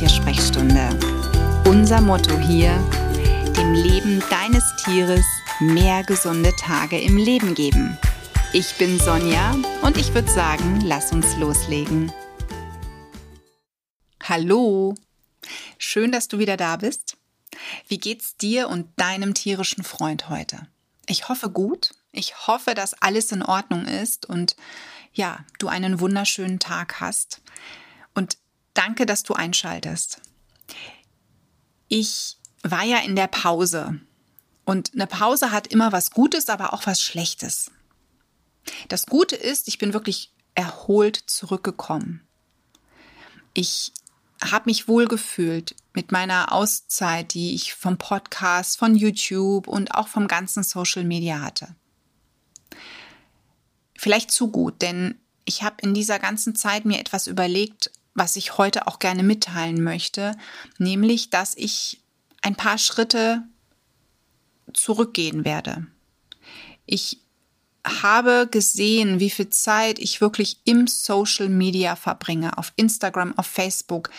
[0.00, 0.88] Tiersprechstunde.
[1.66, 2.74] Unser Motto hier,
[3.54, 5.26] dem Leben deines Tieres
[5.58, 7.98] mehr gesunde Tage im Leben geben.
[8.54, 12.10] Ich bin Sonja und ich würde sagen, lass uns loslegen.
[14.22, 14.94] Hallo,
[15.76, 17.18] schön, dass du wieder da bist.
[17.86, 20.66] Wie geht's dir und deinem tierischen Freund heute?
[21.08, 21.90] Ich hoffe gut.
[22.10, 24.56] Ich hoffe, dass alles in Ordnung ist und
[25.12, 27.42] ja, du einen wunderschönen Tag hast.
[28.80, 30.22] Danke, dass du einschaltest.
[31.88, 34.00] Ich war ja in der Pause.
[34.64, 37.70] Und eine Pause hat immer was Gutes, aber auch was Schlechtes.
[38.88, 42.26] Das Gute ist, ich bin wirklich erholt zurückgekommen.
[43.52, 43.92] Ich
[44.42, 50.08] habe mich wohl gefühlt mit meiner Auszeit, die ich vom Podcast, von YouTube und auch
[50.08, 51.76] vom ganzen Social Media hatte.
[53.98, 58.58] Vielleicht zu gut, denn ich habe in dieser ganzen Zeit mir etwas überlegt, was ich
[58.58, 60.36] heute auch gerne mitteilen möchte,
[60.78, 62.00] nämlich, dass ich
[62.42, 63.42] ein paar Schritte
[64.72, 65.86] zurückgehen werde.
[66.86, 67.20] Ich
[67.84, 74.10] habe gesehen, wie viel Zeit ich wirklich im Social Media verbringe, auf Instagram, auf Facebook,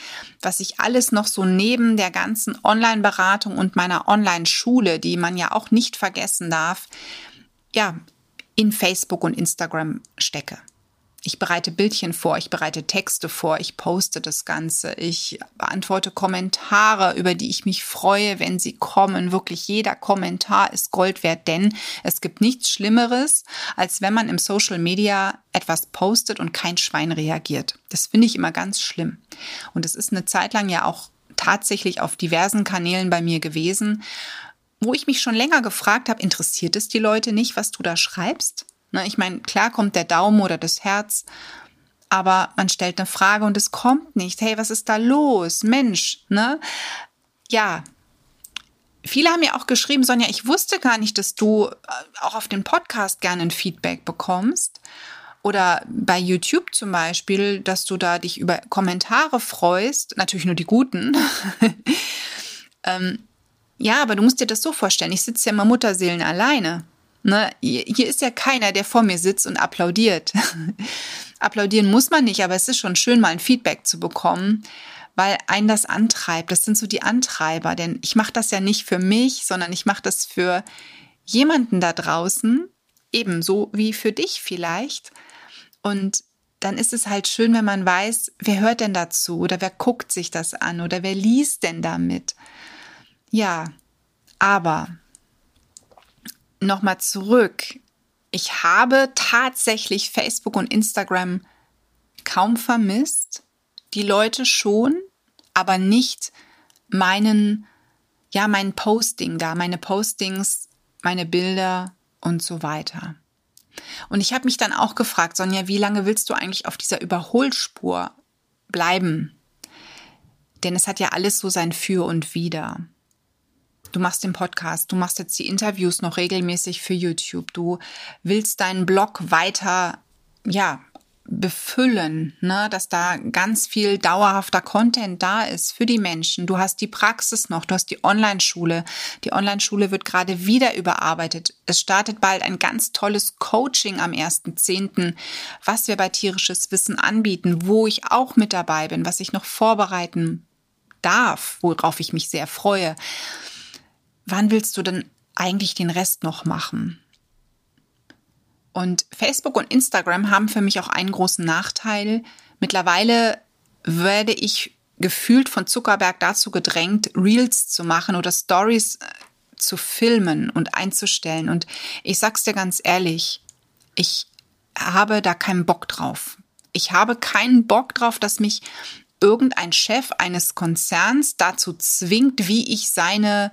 [0.41, 5.51] was ich alles noch so neben der ganzen Online-Beratung und meiner Online-Schule, die man ja
[5.51, 6.87] auch nicht vergessen darf,
[7.73, 7.99] ja,
[8.55, 10.57] in Facebook und Instagram stecke.
[11.23, 17.13] Ich bereite Bildchen vor, ich bereite Texte vor, ich poste das Ganze, ich beantworte Kommentare,
[17.15, 19.31] über die ich mich freue, wenn sie kommen.
[19.31, 23.43] Wirklich jeder Kommentar ist Gold wert, denn es gibt nichts Schlimmeres,
[23.75, 27.77] als wenn man im Social Media etwas postet und kein Schwein reagiert.
[27.89, 29.17] Das finde ich immer ganz schlimm.
[29.75, 34.01] Und es ist eine Zeit lang ja auch tatsächlich auf diversen Kanälen bei mir gewesen,
[34.79, 37.95] wo ich mich schon länger gefragt habe, interessiert es die Leute nicht, was du da
[37.95, 38.65] schreibst?
[38.91, 41.25] Ne, ich meine, klar kommt der Daumen oder das Herz,
[42.09, 44.41] aber man stellt eine Frage und es kommt nicht.
[44.41, 45.63] Hey, was ist da los?
[45.63, 46.59] Mensch, ne?
[47.49, 47.83] Ja.
[49.03, 51.73] Viele haben ja auch geschrieben, Sonja, ich wusste gar nicht, dass du äh,
[52.19, 54.81] auch auf den Podcast gerne ein Feedback bekommst.
[55.41, 60.65] Oder bei YouTube zum Beispiel, dass du da dich über Kommentare freust, natürlich nur die
[60.65, 61.17] guten.
[62.83, 63.19] ähm,
[63.79, 66.83] ja, aber du musst dir das so vorstellen, ich sitze ja immer Mutterseelen alleine.
[67.23, 67.51] Ne?
[67.61, 70.33] Hier ist ja keiner, der vor mir sitzt und applaudiert.
[71.39, 74.63] Applaudieren muss man nicht, aber es ist schon schön, mal ein Feedback zu bekommen,
[75.15, 76.51] weil einen das antreibt.
[76.51, 79.85] Das sind so die Antreiber, denn ich mache das ja nicht für mich, sondern ich
[79.85, 80.63] mache das für
[81.25, 82.67] jemanden da draußen,
[83.11, 85.11] ebenso wie für dich vielleicht.
[85.81, 86.23] Und
[86.59, 90.11] dann ist es halt schön, wenn man weiß, wer hört denn dazu oder wer guckt
[90.11, 92.35] sich das an oder wer liest denn damit.
[93.31, 93.65] Ja,
[94.37, 94.89] aber
[96.61, 97.79] nochmal zurück.
[98.31, 101.41] Ich habe tatsächlich Facebook und Instagram
[102.23, 103.43] kaum vermisst.
[103.93, 104.95] Die Leute schon,
[105.53, 106.31] aber nicht
[106.87, 107.67] meinen,
[108.31, 110.69] ja, mein Posting da, meine Postings,
[111.01, 113.15] meine Bilder und so weiter.
[114.09, 117.01] Und ich habe mich dann auch gefragt, Sonja, wie lange willst du eigentlich auf dieser
[117.01, 118.11] Überholspur
[118.69, 119.35] bleiben?
[120.63, 122.77] Denn es hat ja alles so sein Für und Wider.
[123.91, 127.79] Du machst den Podcast, du machst jetzt die Interviews noch regelmäßig für YouTube, du
[128.23, 129.99] willst deinen Blog weiter,
[130.45, 130.81] ja,
[131.31, 136.45] befüllen, ne, dass da ganz viel dauerhafter Content da ist für die Menschen.
[136.45, 138.83] Du hast die Praxis noch, du hast die Online-Schule.
[139.23, 141.53] Die Online-Schule wird gerade wieder überarbeitet.
[141.65, 145.15] Es startet bald ein ganz tolles Coaching am 1.10.,
[145.63, 149.45] was wir bei tierisches Wissen anbieten, wo ich auch mit dabei bin, was ich noch
[149.45, 150.45] vorbereiten
[151.01, 152.95] darf, worauf ich mich sehr freue
[154.31, 156.99] wann willst du denn eigentlich den Rest noch machen?
[158.73, 162.23] Und Facebook und Instagram haben für mich auch einen großen Nachteil.
[162.59, 163.41] Mittlerweile
[163.83, 169.05] werde ich gefühlt von Zuckerberg dazu gedrängt, Reels zu machen oder Stories äh,
[169.57, 171.49] zu filmen und einzustellen.
[171.49, 171.67] Und
[172.03, 173.43] ich sag's dir ganz ehrlich,
[173.95, 174.27] ich
[174.77, 176.37] habe da keinen Bock drauf.
[176.71, 178.61] Ich habe keinen Bock drauf, dass mich
[179.19, 183.51] irgendein Chef eines Konzerns dazu zwingt, wie ich seine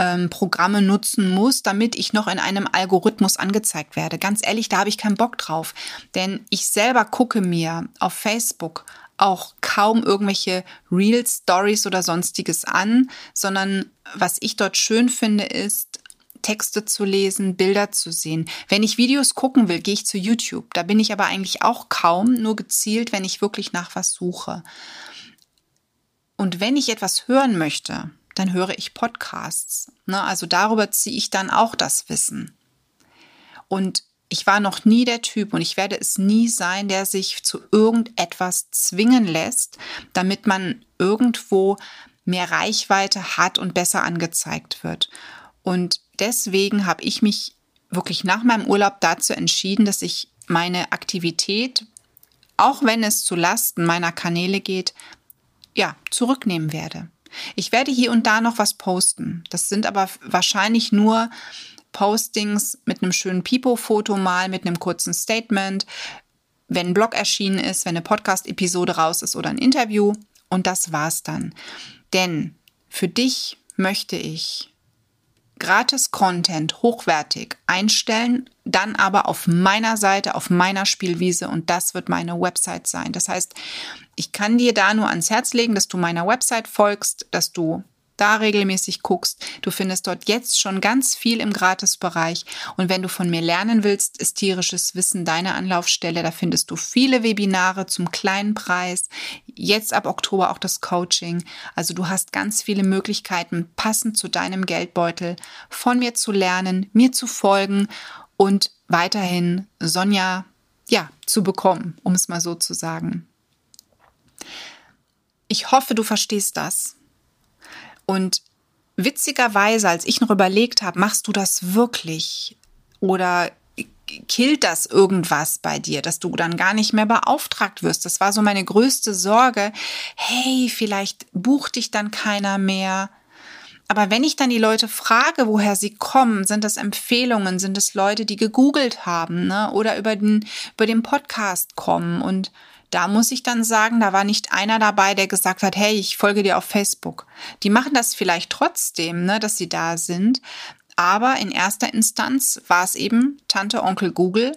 [0.00, 4.18] ähm, Programme nutzen muss, damit ich noch in einem Algorithmus angezeigt werde.
[4.18, 5.74] Ganz ehrlich, da habe ich keinen Bock drauf.
[6.14, 8.86] Denn ich selber gucke mir auf Facebook
[9.18, 16.00] auch kaum irgendwelche Real Stories oder sonstiges an, sondern was ich dort schön finde, ist,
[16.40, 18.48] Texte zu lesen, Bilder zu sehen.
[18.68, 20.72] Wenn ich Videos gucken will, gehe ich zu YouTube.
[20.72, 24.62] Da bin ich aber eigentlich auch kaum, nur gezielt, wenn ich wirklich nach was suche.
[26.38, 29.92] Und wenn ich etwas hören möchte, dann höre ich Podcasts.
[30.06, 30.20] Ne?
[30.22, 32.56] Also darüber ziehe ich dann auch das Wissen.
[33.68, 37.42] Und ich war noch nie der Typ und ich werde es nie sein, der sich
[37.42, 39.78] zu irgendetwas zwingen lässt,
[40.12, 41.76] damit man irgendwo
[42.24, 45.10] mehr Reichweite hat und besser angezeigt wird.
[45.62, 47.56] Und deswegen habe ich mich
[47.90, 51.84] wirklich nach meinem Urlaub dazu entschieden, dass ich meine Aktivität,
[52.56, 54.94] auch wenn es zu Lasten meiner Kanäle geht,
[55.74, 57.08] ja, zurücknehmen werde.
[57.54, 59.44] Ich werde hier und da noch was posten.
[59.50, 61.30] Das sind aber wahrscheinlich nur
[61.92, 65.86] Postings mit einem schönen Pipo-Foto mal, mit einem kurzen Statement,
[66.68, 70.12] wenn ein Blog erschienen ist, wenn eine Podcast-Episode raus ist oder ein Interview.
[70.48, 71.54] Und das war's dann.
[72.12, 72.54] Denn
[72.88, 74.70] für dich möchte ich
[75.58, 82.08] gratis Content hochwertig einstellen, dann aber auf meiner Seite, auf meiner Spielwiese und das wird
[82.08, 83.12] meine Website sein.
[83.12, 83.54] Das heißt,
[84.20, 87.82] ich kann dir da nur ans Herz legen, dass du meiner Website folgst, dass du
[88.18, 89.42] da regelmäßig guckst.
[89.62, 92.44] Du findest dort jetzt schon ganz viel im Gratisbereich.
[92.76, 96.22] Und wenn du von mir lernen willst, ist tierisches Wissen deine Anlaufstelle.
[96.22, 99.08] Da findest du viele Webinare zum kleinen Preis.
[99.46, 101.42] Jetzt ab Oktober auch das Coaching.
[101.74, 105.36] Also du hast ganz viele Möglichkeiten, passend zu deinem Geldbeutel
[105.70, 107.88] von mir zu lernen, mir zu folgen
[108.36, 110.44] und weiterhin Sonja,
[110.90, 113.29] ja, zu bekommen, um es mal so zu sagen.
[115.50, 116.94] Ich hoffe, du verstehst das.
[118.06, 118.42] Und
[118.94, 122.56] witzigerweise, als ich noch überlegt habe, machst du das wirklich?
[123.00, 123.50] Oder
[124.28, 128.04] killt das irgendwas bei dir, dass du dann gar nicht mehr beauftragt wirst?
[128.04, 129.72] Das war so meine größte Sorge.
[130.14, 133.10] Hey, vielleicht bucht dich dann keiner mehr.
[133.88, 137.94] Aber wenn ich dann die Leute frage, woher sie kommen, sind das Empfehlungen, sind es
[137.94, 139.72] Leute, die gegoogelt haben, ne?
[139.72, 142.52] Oder über den, über den Podcast kommen und
[142.90, 146.16] da muss ich dann sagen, da war nicht einer dabei, der gesagt hat, hey, ich
[146.16, 147.26] folge dir auf Facebook.
[147.62, 150.42] Die machen das vielleicht trotzdem, ne, dass sie da sind.
[150.96, 154.54] Aber in erster Instanz war es eben Tante, Onkel Google,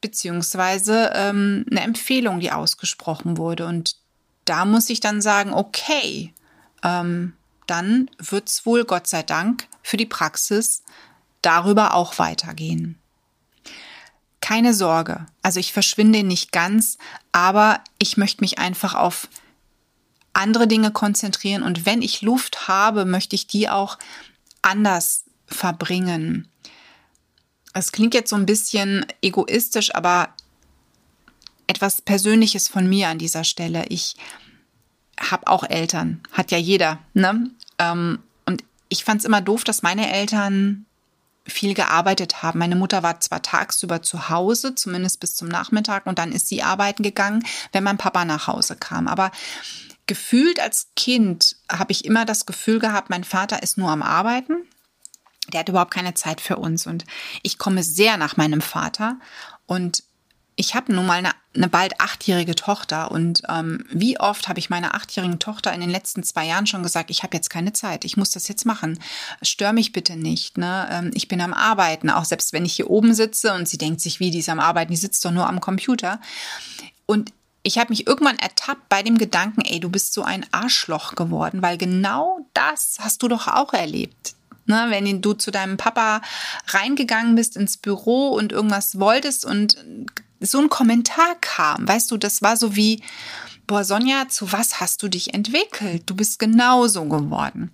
[0.00, 3.66] beziehungsweise ähm, eine Empfehlung, die ausgesprochen wurde.
[3.66, 3.96] Und
[4.44, 6.32] da muss ich dann sagen, okay,
[6.84, 7.32] ähm,
[7.66, 10.82] dann wird's wohl, Gott sei Dank, für die Praxis
[11.42, 12.99] darüber auch weitergehen
[14.50, 15.26] keine Sorge.
[15.42, 16.98] Also ich verschwinde nicht ganz,
[17.30, 19.28] aber ich möchte mich einfach auf
[20.32, 23.96] andere Dinge konzentrieren und wenn ich Luft habe, möchte ich die auch
[24.60, 26.48] anders verbringen.
[27.74, 30.30] Es klingt jetzt so ein bisschen egoistisch, aber
[31.68, 33.86] etwas Persönliches von mir an dieser Stelle.
[33.86, 34.16] Ich
[35.20, 37.52] habe auch Eltern, hat ja jeder, ne?
[37.78, 40.86] Ähm, und ich fand es immer doof, dass meine Eltern
[41.46, 42.58] viel gearbeitet haben.
[42.58, 46.62] Meine Mutter war zwar tagsüber zu Hause, zumindest bis zum Nachmittag, und dann ist sie
[46.62, 49.08] arbeiten gegangen, wenn mein Papa nach Hause kam.
[49.08, 49.30] Aber
[50.06, 54.56] gefühlt als Kind habe ich immer das Gefühl gehabt, mein Vater ist nur am Arbeiten.
[55.52, 56.86] Der hat überhaupt keine Zeit für uns.
[56.86, 57.04] Und
[57.42, 59.18] ich komme sehr nach meinem Vater.
[59.66, 60.04] Und
[60.56, 64.68] ich habe nun mal eine, eine, bald achtjährige Tochter und ähm, wie oft habe ich
[64.68, 68.04] meiner achtjährigen Tochter in den letzten zwei Jahren schon gesagt, ich habe jetzt keine Zeit,
[68.04, 68.98] ich muss das jetzt machen,
[69.42, 70.88] stör mich bitte nicht, ne?
[70.90, 74.00] Ähm, ich bin am Arbeiten, auch selbst wenn ich hier oben sitze und sie denkt
[74.00, 76.20] sich, wie die ist am Arbeiten, die sitzt doch nur am Computer
[77.06, 77.32] und
[77.62, 81.62] ich habe mich irgendwann ertappt bei dem Gedanken, ey, du bist so ein Arschloch geworden,
[81.62, 84.34] weil genau das hast du doch auch erlebt.
[84.66, 86.20] Ne, wenn du zu deinem Papa
[86.68, 89.76] reingegangen bist ins Büro und irgendwas wolltest und
[90.40, 93.02] so ein Kommentar kam, weißt du, das war so wie,
[93.66, 96.04] boah, Sonja, zu was hast du dich entwickelt?
[96.06, 97.70] Du bist genauso geworden.